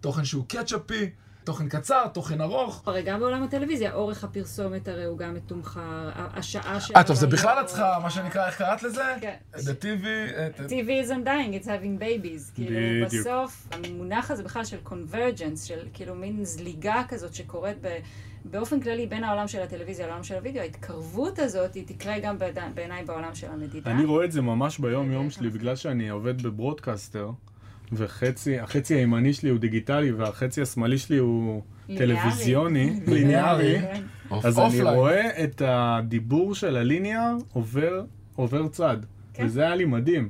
[0.00, 1.10] תוכן שהוא קטשאפי,
[1.48, 2.82] תוכן קצר, תוכן ארוך.
[2.86, 6.94] הרי גם בעולם הטלוויזיה, אורך הפרסומת הרי הוא גם מתומחר, השעה של...
[6.96, 7.26] אה, טוב, זה.
[7.26, 9.02] בכלל את צריכה, מה שנקרא, איך קראת לזה?
[9.20, 9.34] כן.
[9.54, 10.06] The TV...
[10.06, 12.54] אה, TV isn't dying, it's having babies.
[12.54, 13.26] כאילו, בדיוק.
[13.26, 17.98] בסוף, המונח הזה בכלל של convergence, של כאילו מין זליגה כזאת שקורית ב,
[18.44, 22.36] באופן כללי בין העולם של הטלוויזיה לעולם של הוידאו, ההתקרבות הזאת, היא תקרה גם
[22.74, 23.90] בעיניי בעולם של המדידה.
[23.90, 25.30] אני רואה את זה ממש ביום יום כן.
[25.30, 27.30] שלי, בגלל שאני עובד בברודקאסטר,
[27.92, 32.16] וחצי, החצי הימני שלי הוא דיגיטלי, והחצי השמאלי שלי הוא ליניארי.
[32.16, 33.78] טלוויזיוני, ליניארי.
[34.30, 34.82] אז אני.
[34.82, 38.04] רואה את הדיבור של הליניאר עובר,
[38.36, 38.96] עובר צד.
[39.34, 39.44] כן.
[39.44, 40.28] וזה היה לי מדהים.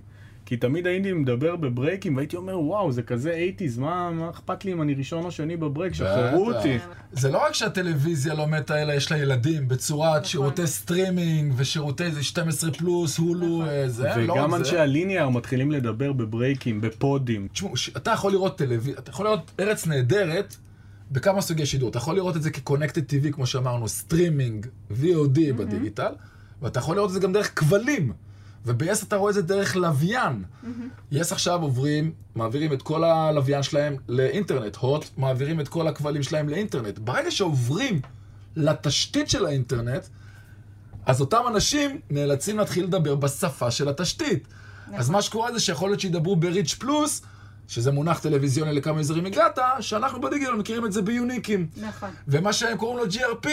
[0.48, 4.30] כי תמיד הייתי מדבר ב break ים והייתי אומר, וואו, זה כזה 80's, מה, מה
[4.30, 6.52] אכפת לי אם אני ראשון או שני ב break, שחררו.
[6.52, 6.78] אותי.
[7.12, 12.24] זה לא רק שהטלוויזיה לא מתה, אלא יש לה ילדים בצורת שירותי סטרימינג ושירותי זה
[12.24, 13.68] 12 פלוס, הולו, נכון.
[13.68, 14.82] אה, זה, לא וגם רק אנשי זה.
[14.82, 17.48] ה linear מתחילים לדבר בברייקים, בפודים.
[17.52, 20.56] תשמעו, אתה יכול לראות טלוויזיה, אתה יכול לראות ארץ נהדרת
[21.10, 21.90] בכמה סוגי שידור.
[21.90, 26.12] אתה יכול לראות את זה כ connected TV, כמו שאמרנו, סטרימינג, VOD בדיגיטל,
[26.62, 28.12] ואתה יכול לראות את זה גם דרך כבלים.
[28.68, 30.44] וב-yes אתה רואה את זה דרך לוויין.
[31.12, 34.76] yes עכשיו עוברים, מעבירים את כל הלוויין שלהם לאינטרנט.
[34.76, 36.98] הוט מעבירים את כל הכבלים שלהם לאינטרנט.
[36.98, 38.00] ברגע שעוברים
[38.56, 40.06] לתשתית של האינטרנט,
[41.06, 44.48] אז אותם אנשים נאלצים להתחיל לדבר בשפה של התשתית.
[44.86, 45.12] אז נכון.
[45.12, 47.22] מה שקורה זה שיכול להיות שידברו בריץ' פלוס,
[47.68, 51.66] שזה מונח טלוויזיוני לכמה יזרים הגעת, שאנחנו בדיגיטל מכירים את זה ביוניקים.
[51.76, 52.10] נכון.
[52.28, 53.48] ומה שהם קוראים לו GRP,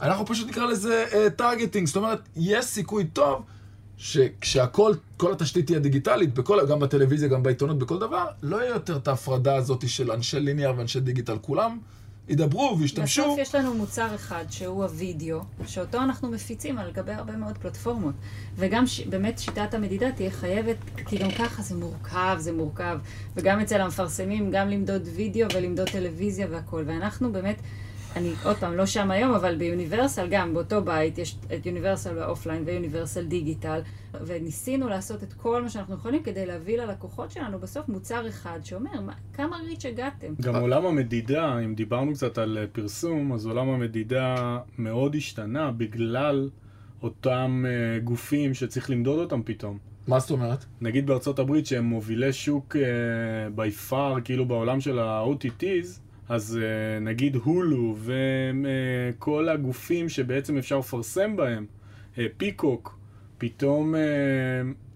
[0.00, 1.04] אנחנו פשוט נקרא לזה
[1.36, 1.86] targeting.
[1.86, 3.42] זאת אומרת, יש סיכוי טוב
[3.98, 8.96] שכשהכל, כל התשתית תהיה דיגיטלית, בכל, גם בטלוויזיה, גם בעיתונות, בכל דבר, לא יהיה יותר
[8.96, 11.38] את ההפרדה הזאת של אנשי linear ואנשי דיגיטל.
[11.40, 11.78] כולם
[12.28, 13.22] ידברו וישתמשו.
[13.22, 18.14] בסוף יש לנו מוצר אחד, שהוא הווידאו, שאותו אנחנו מפיצים על גבי הרבה מאוד פלטפורמות.
[18.56, 19.00] וגם ש...
[19.00, 22.98] באמת שיטת המדידה תהיה חייבת, כי גם ככה זה מורכב, זה מורכב.
[23.36, 26.84] וגם אצל המפרסמים, גם למדוד וידאו ולמדוד טלוויזיה והכול.
[26.86, 27.56] ואנחנו באמת,
[28.16, 32.62] אני עוד פעם, לא שם היום, אבל ביוניברסל, גם באותו בית, יש את יוניברסל באופליין
[32.66, 33.80] ויוניברסל דיגיטל,
[34.26, 39.00] וניסינו לעשות את כל מה שאנחנו יכולים כדי להביא ללקוחות שלנו בסוף מוצר אחד שאומר,
[39.00, 40.34] מה, כמה ריץ' הגעתם?
[40.40, 46.50] גם עולם המדידה, אם דיברנו קצת על אה, פרסום, אז עולם המדידה מאוד השתנה בגלל
[47.02, 49.78] אותם אה, גופים שצריך למדוד אותם פתאום.
[50.08, 50.64] מה זאת אומרת?
[50.80, 57.04] נגיד בארצות הברית שהם מובילי שוק uh, by far, כאילו בעולם של ה-OTTs, אז uh,
[57.04, 61.66] נגיד הולו וכל הגופים שבעצם אפשר לפרסם בהם,
[62.14, 62.98] uh, Peacock,
[63.38, 63.98] פתאום uh,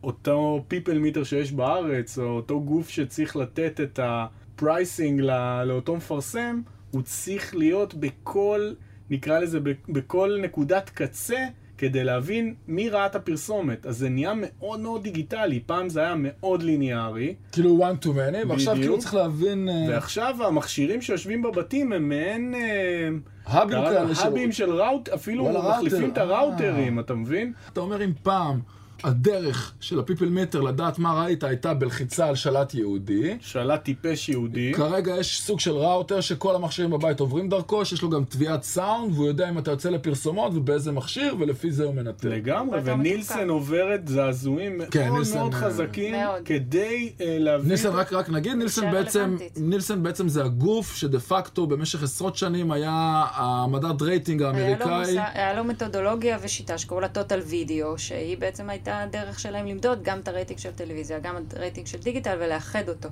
[0.05, 5.97] אותו people meter שיש בארץ, או אותו גוף שצריך לתת את ה pricing לא, לאותו
[5.97, 8.73] מפרסם, הוא צריך להיות בכל,
[9.11, 11.45] נקרא לזה, בכל נקודת קצה.
[11.83, 13.87] כדי להבין מי ראה את הפרסומת.
[13.87, 15.61] אז זה נהיה מאוד מאוד דיגיטלי.
[15.66, 18.75] פעם זה היה מאוד ליניארי, כאילו one to many, ועכשיו.
[18.77, 19.68] כאילו צריך להבין...
[19.68, 22.55] אה, ועכשיו המכשירים שיושבים בבתים הם מעין...
[22.55, 23.09] אה,
[23.47, 26.99] האבים כאלה של- האבים של ראוט, אפילו מחליפים את הראוטרים.
[27.01, 27.53] אתה מבין?
[27.73, 28.61] אתה אומר אם פעם
[29.05, 34.73] הדרך של הפיפל מטר לדעת מה ראית הייתה בלחיצה על שלט יהודי, שלט טיפש יהודי.
[34.75, 39.15] כרגע יש סוג של ראוטר שכל המכשירים בבית עוברים דרכו, שיש לו גם תביעת סאונד,
[39.15, 42.29] והוא יודע אם אתה יוצא לפרסומות ובאיזה מכשיר, ולפי זה הוא מנטר.
[42.29, 43.49] לגמרי, ונילסן.
[43.49, 46.43] עוברת זעזועים כן, מאוד נילסן, מאוד אה, חזקים, מאוד.
[46.45, 47.69] כדי אה, להבין...
[47.69, 49.37] נילסן, רק, רק נגיד, נילסן בעצם.
[49.57, 55.19] נילסן בעצם זה הגוף שדה פקטו במשך עשרות שנים היה המדד רייטינג היה לו, האמריקאי.
[55.35, 60.18] היה לו מתודולוגיה ושיטה שקראו לה total video, שהיא בעצם הייתה הדרך שלהם למדוד גם
[60.18, 63.09] את הרייטינג של טלוויזיה, גם את הרייטינג של דיגיטל ולאחד אותו.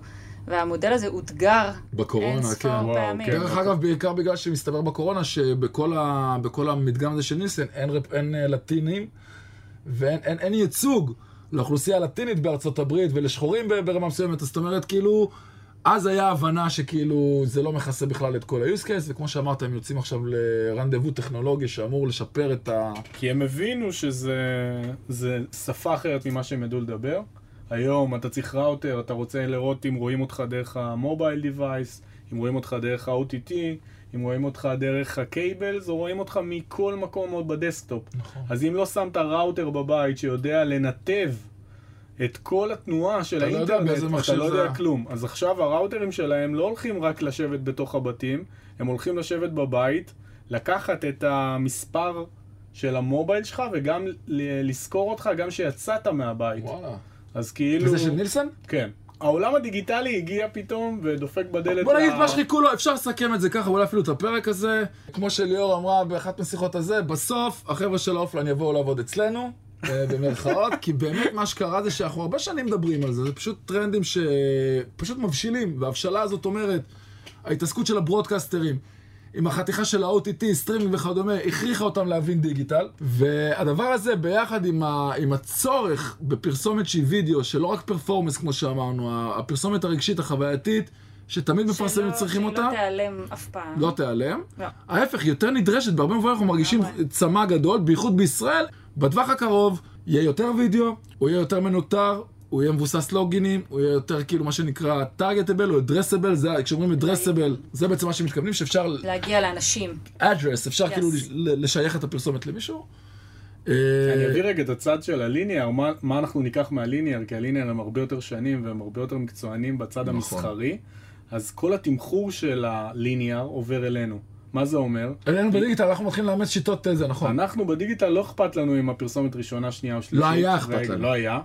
[0.47, 2.69] והמודל הזה אותגר בקורונה, אין כן.
[2.69, 3.27] וואו, פעמים.
[3.27, 3.33] כן.
[3.33, 8.13] דרך אגב, בעיקר בגלל שמסתבר בקורונה שבכל ה, בכל המדגם הזה של נילסן אין, רפ-
[8.15, 9.07] אין אה, לטינים
[9.87, 11.13] ואין אין, אין ייצוג
[11.53, 14.41] לאוכלוסייה הלטינית בארצות הברית ולשחורים ברמה מסוימת.
[14.41, 15.31] זאת אומרת, כאילו,
[15.85, 19.75] אז היה הבנה שכאילו זה לא מכסה בכלל את כל ה-use case, וכמו שאמרת, הם
[19.75, 22.93] יוצאים עכשיו לרנדבו טכנולוגי שאמור לשפר את ה...
[23.13, 24.37] כי הם הבינו שזה
[25.09, 27.21] זה שפה אחרת ממה שהם ידעו לדבר.
[27.71, 32.39] היום אתה צריך ראוטר, אתה רוצה לראות אם רואים אותך דרך ה mobile device, אם
[32.39, 33.53] רואים אותך דרך ה-OTT,
[34.15, 38.03] אם רואים אותך דרך ה cables, או רואים אותך מכל מקום עוד ב desktop.
[38.15, 38.43] נכון.
[38.49, 41.31] אז אם לא שמת ראוטר בבית שיודע לנתב
[42.25, 44.75] את כל התנועה של אתה לא האינטרנט, באיזה אתה לא יודע היה.
[44.75, 45.07] כלום.
[45.11, 48.45] אז עכשיו הראוטרים שלהם לא הולכים רק לשבת בתוך הבתים,
[48.79, 50.15] הם הולכים לשבת בבית,
[50.51, 52.25] לקחת את המספר
[52.73, 56.65] של ה mobile שלך וגם לזכור אותך גם שיצאת מהבית.
[56.65, 56.97] וואלה.
[57.35, 57.87] אז כאילו...
[57.87, 58.47] וזה של נילסן?
[58.69, 58.91] כן.
[59.21, 61.85] העולם הדיגיטלי הגיע פתאום ודופק בדלת...
[61.85, 64.85] בוא נגיד מה שחיכו לו, אפשר לסכם את זה ככה, אולי אפילו את הפרק הזה.
[65.13, 69.51] כמו שליאור אמרה באחת משיחות הזה, בסוף החבר'ה של ה offline יבואו לעבוד אצלנו,
[69.89, 74.03] במרכאות, כי באמת מה שקרה זה שאנחנו הרבה שנים מדברים על זה, זה פשוט טרנדים
[74.05, 76.83] שפשוט מבשילים, וההבשלה הזאת אומרת,
[77.45, 78.79] ההתעסקות של ה broadcaster ים
[79.35, 82.89] עם החתיכה של ה-OTT, סטרימינג וכדומה, הכריחה אותם להבין דיגיטל.
[83.01, 89.33] והדבר הזה ביחד עם, ה, עם הצורך בפרסומת שהיא וידאו, שלא רק performance כמו שאמרנו,
[89.35, 90.91] הפרסומת הרגשית, החווייתית,
[91.29, 92.57] שתמיד מפרסמים צריכים אותה.
[92.57, 93.81] שלא תיעלם אף פעם.
[93.81, 94.41] לא תיעלם.
[94.59, 94.67] לא.
[94.89, 96.81] ההפך, יותר נדרשת, בהרבה מובנים אנחנו מרגישים.
[97.11, 98.67] צמא גדול, בייחוד בישראל.
[98.97, 103.93] בטווח הקרוב יהיה יותר וידאו, הוא יהיה יותר מנוטר, הוא יהיה מבוסס לוגינים, הוא יהיה
[103.93, 108.87] יותר כאילו מה שנקרא טארגטבל או אדרסבל, זה, כשאומרים אדרסבל, זה בעצם מה שמתכוונים, שאפשר,
[108.87, 109.91] להגיע לאנשים.
[110.21, 110.93] address, אפשר Yes.
[110.93, 112.87] כאילו ל- לשייך את הפרסומת למישהו.
[113.67, 117.71] אני אה, אביא רגע את הצד של הליניאר, מה, מה אנחנו ניקח מהליניאר, כי הליניאר
[117.71, 120.15] הם הרבה יותר שנים והם הרבה יותר מקצוענים בצד נכון.
[120.15, 120.79] המסחרי,
[121.31, 124.19] אז כל התמחור של הליניאר עובר אלינו.
[124.53, 125.13] מה זה אומר?
[125.29, 127.41] אלינו בדיגיטל אנחנו מתחילים לאמץ שיטות אה, זה, נכון.
[127.41, 130.19] אנחנו בדיגיטל לא אכפת לנו אם הפרסומת ראשונה, שנייה או שלישית.
[130.19, 131.03] לא היה אכפת לנו.
[131.03, 131.41] לא היה.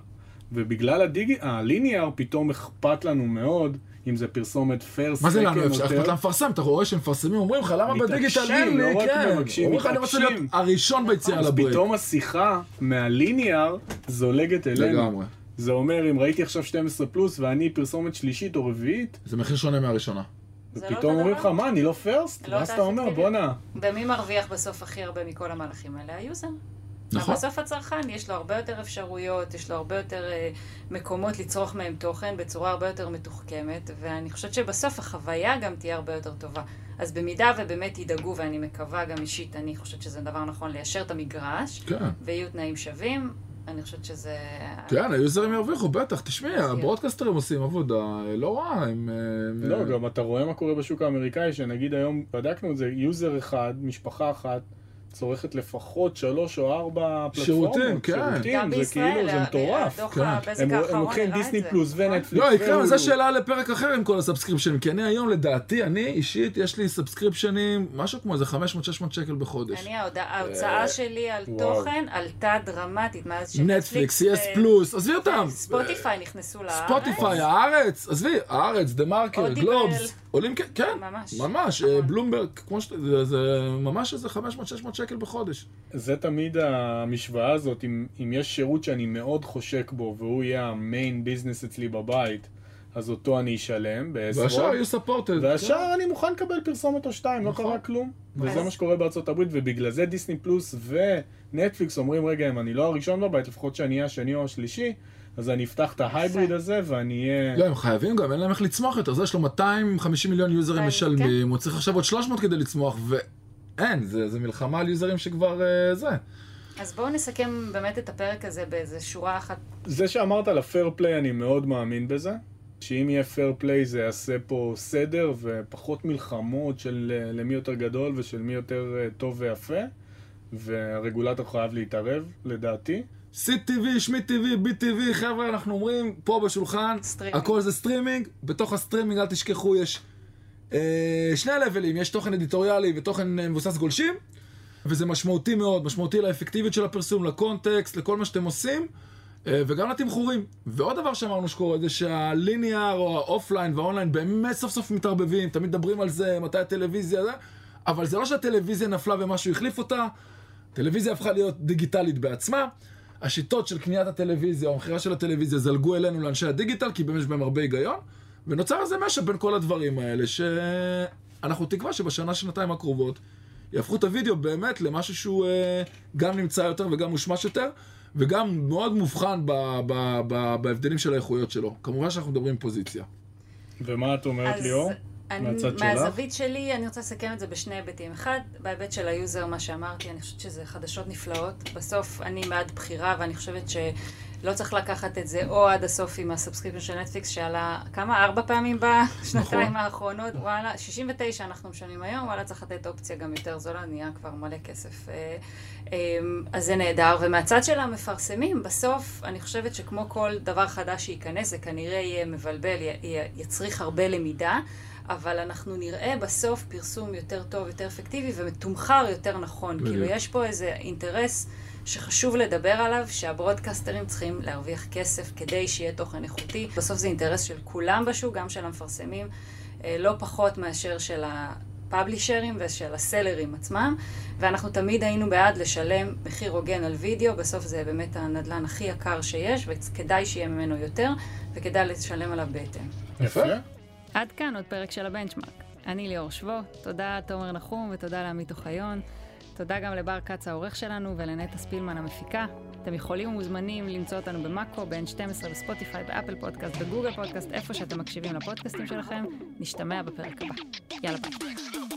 [0.51, 1.37] ובגלל הדיג...
[1.41, 5.65] הליניאר פתאום אכפת לנו מאוד, אם זה פרסומת פרסט, מה זה לנו?
[5.67, 9.35] אפשר אכפת למפרסם, אתה רואה שמפרסמים, אומרים לך למה בדיגיטל אין לי, לא רק כן.
[9.63, 10.33] אומרים לך אני רוצה להיות.
[10.51, 11.69] הראשון ביציאה אז לברייק.
[11.69, 15.01] פתאום השיחה מהליניאר זולגת אלינו.
[15.01, 15.25] לגמרי.
[15.57, 19.79] זה אומר, אם ראיתי עכשיו 12 פלוס ואני פרסומת שלישית או רביעית, זה מחיר שונה
[19.79, 20.23] מהראשונה.
[20.75, 21.45] לא ופתאום אותו אומרים לך.
[21.45, 22.47] מה, אני לא first?
[22.47, 23.09] לא ואז אתה אומר.
[23.09, 23.53] בואנה.
[23.81, 26.15] ומי מרוויח בסוף הכי הרבה מכל המהלכים האלה?
[26.15, 26.47] ה user.
[27.13, 27.35] נכון.
[27.35, 30.49] בסוף הצרכן יש לו הרבה יותר אפשרויות, יש לו הרבה יותר אה,
[30.91, 36.13] מקומות לצרוך מהם תוכן בצורה הרבה יותר מתוחכמת, ואני חושבת שבסוף החוויה גם תהיה הרבה
[36.13, 36.61] יותר טובה.
[36.99, 41.11] אז במידה ובאמת ידאגו, ואני מקווה גם אישית, אני חושבת שזה דבר נכון ליישר את
[41.11, 42.03] המגרש, כן.
[42.21, 43.33] ויהיו תנאים שווים,
[43.67, 44.37] אני חושבת שזה...
[44.87, 48.83] כן, ה user ים ירוויחו, בטח, תשמעי, ה broadcaster ים עושים עבודה אה, לא רעה,
[48.83, 49.09] הם...
[49.53, 53.37] לא, אה, גם אתה רואה מה קורה בשוק האמריקאי, שנגיד היום, בדקנו את זה, user
[53.37, 54.61] אחד, משפחה אחת,
[55.15, 57.73] צורכת לפחות שלוש או ארבע פלטפורמות.
[57.73, 58.13] שירותים, כן.
[58.43, 59.99] שירותים, זה כאילו, זה מטורף.
[59.99, 60.21] הדוח כן.
[60.63, 61.63] הם, לוקחים דיסני.
[61.69, 61.93] פלוס.
[61.95, 62.45] ונטפליקס.
[62.45, 62.85] לא, יקרה.
[62.85, 66.57] זו שאלה לפרק אחר עם כל ה subscription ים, כי אני היום לדעתי, אני אישית,
[66.57, 68.55] יש לי subscription ים, משהו כמו איזה 500-600
[69.09, 69.85] שקל בחודש.
[69.85, 71.45] אני, ההוצאה שלי על.
[71.57, 75.47] תוכן עלתה דרמטית מאז נטפליקס, יס פלוס, עזבי אותם.
[75.49, 76.83] ספוטיפיי נכנסו לארץ.
[76.85, 79.61] ספוטיפיי, הארץ, עזבי, הארץ, דה מרקר, Audible.
[79.61, 81.33] גלובס, עולים, כן, כן, ממש.
[81.33, 81.95] ממש, נכון.
[81.95, 83.37] אה, בלומברג, כמו שאתה, זה- זה
[83.79, 84.37] ממש איזה 500-600
[84.93, 85.65] שקל בחודש.
[85.93, 90.78] זה תמיד המשוואה הזאת, אם, אם יש שירות שאני מאוד חושק בו, והוא יהיה ה
[90.78, 92.47] main business אצלי בבית,
[92.95, 94.43] אז אותו אני אשלם בעזרות.
[94.51, 95.43] והשאר יהיו supported.
[95.43, 97.65] והשאר אני מוכן לקבל פרסומת או שתיים, לא נכון.
[97.65, 98.11] קרה כלום.
[98.37, 100.75] וזה אז- מה שקורה בארצות הברית, ובגלל זה דיסני פלוס
[101.53, 104.93] ונטפליקס אומרים, רגע, אם אני לא הראשון בבית, לפחות שאני אהיה השני או השלישי,
[105.37, 107.57] אז אני אפתח את ה hybrid הזה ואני אהיה...
[107.57, 109.13] לא, הם חייבים גם, אין להם איך לצמוח יותר.
[109.13, 110.87] זה, יש לו 250 מיליון user ים כן.
[110.87, 115.17] משלמים, הוא צריך עכשיו עוד 300 כדי לצמוח, ואין, זה, זה מלחמה על user ים
[115.17, 116.09] שכבר אה, זה.
[116.79, 119.57] אז בואו נסכם באמת את הפרק הזה באיזה שורה אחת.
[119.85, 122.31] זה שאמרת על ה fair play, אני מאוד מאמין בזה.
[122.79, 128.13] שאם יהיה fair play זה יעשה פה סדר ופחות מלחמות של אה, למי יותר גדול
[128.15, 129.81] ושל מי יותר אה, טוב ויפה.
[130.53, 133.03] והרגולטור חייב להתערב, לדעתי.
[133.33, 137.37] CTV, שמי TV, בי TV, חבר'ה, אנחנו אומרים פה בשולחן, סטרימינג.
[137.37, 140.01] הכל זה סטרימינג, בתוך הסטרימינג אל תשכחו, יש
[140.73, 144.13] אה, שני level ים, יש תוכן אדיטוריאלי ותוכן אה, מבוסס גולשים,
[144.85, 148.87] וזה משמעותי מאוד, משמעותי לאפקטיביות של הפרסום, ל context, לכל מה שאתם עושים,
[149.45, 150.45] וגם לתמחורים.
[150.65, 154.91] ועוד דבר שאמרנו שקורה זה שה linear או ה offline וה online באמת סוף סוף
[154.91, 157.31] מתערבבים, תמיד מדברים על זה, מתי הטלוויזיה, זה,
[157.87, 160.07] אבל זה לא שהטלוויזיה נפלה ומשהו החליף אותה,
[160.73, 162.67] טלוויזיה הפכה להיות דיגיטלית בעצמה.
[163.21, 167.25] השיטות של קניית הטלוויזיה או המכירה של הטלוויזיה זלגו אלינו לאנשי הדיגיטל, כי באמת יש
[167.25, 167.95] בהם הרבה היגיון,
[168.47, 173.19] ונוצר איזה משהו בין כל הדברים האלה, שאנחנו תקווה שבשנה, שנתיים הקרובות,
[173.73, 175.83] יהפכו את הוידאו באמת למשהו שהוא אה,
[176.17, 177.69] גם נמצא יותר וגם מושמש יותר,
[178.15, 179.51] וגם מאוד מובחן ב-
[179.85, 181.75] ב- ב- בהבדלים של האיכויות שלו.
[181.83, 183.03] כמובן שאנחנו מדברים פוזיציה.
[183.81, 184.91] ומה את אומרת, ליאור?
[185.31, 185.81] אני, מהצד שלך?
[185.83, 188.11] מהזווית שלי, אני רוצה לסכם את זה בשני היבטים.
[188.11, 191.69] אחד, בהיבט של ה user, מה שאמרתי, אני חושבת שזה חדשות נפלאות.
[191.73, 193.69] בסוף אני בעד בחירה, ואני חושבת
[194.45, 198.23] שלא צריך לקחת את זה או עד הסוף עם ה subscription של נטפליקס, שעלה כמה?
[198.23, 199.75] ארבע פעמים בשנתיים נכון.
[199.75, 200.33] האחרונות.
[200.35, 204.57] וואלה, 69 אנחנו משלמים היום, וואלה, צריך לתת אופציה גם יותר זולה, נהיה כבר מלא
[204.63, 205.09] כסף.
[205.09, 205.37] אה,
[205.93, 205.97] אה,
[206.53, 207.17] אז זה נהדר.
[207.21, 212.77] ומהצד של המפרסמים, בסוף, אני חושבת שכמו כל דבר חדש שייכנס, זה כנראה יהיה מבלבל,
[213.35, 214.59] יצריך הרבה למידה.
[215.09, 219.77] אבל אנחנו נראה בסוף פרסום יותר טוב, יותר אפקטיבי ומתומחר יותר נכון.
[219.77, 219.89] בדיוק.
[219.89, 221.47] כאילו, יש פה איזה אינטרס
[221.85, 226.67] שחשוב לדבר עליו, שהברודקאסטרים צריכים להרוויח כסף כדי שיהיה תוכן איכותי.
[226.77, 229.27] בסוף זה אינטרס של כולם בשוק, גם של המפרסמים,
[229.83, 233.95] אה, לא פחות מאשר של הפאבלישרים ושל הסלרים עצמם,
[234.39, 239.21] ואנחנו תמיד היינו בעד לשלם מחיר הוגן על וידאו, בסוף זה באמת הנדלן הכי יקר
[239.21, 241.09] שיש, וכדאי שיהיה ממנו יותר,
[241.53, 242.89] וכדאי לשלם עליו בהתאם.
[243.19, 243.41] יפה.
[244.13, 245.63] עד כאן עוד פרק של ה Benchmark.
[245.87, 249.01] אני ליאור שבו, תודה תומר נחום ותודה לעמית אוחיון.
[249.55, 252.45] תודה גם לבר כץ העורך שלנו ולנטע ספילמן המפיקה.
[252.81, 257.51] אתם יכולים ומוזמנים למצוא אותנו במאקו, ב-N12, ב Spotify, ב Apple Podcast, ב Google Podcast,
[257.51, 259.25] איפה שאתם מקשיבים לפודקאסטים שלכם.
[259.59, 260.53] נשתמע בפרק הבא.
[261.03, 261.94] יאללה ביי.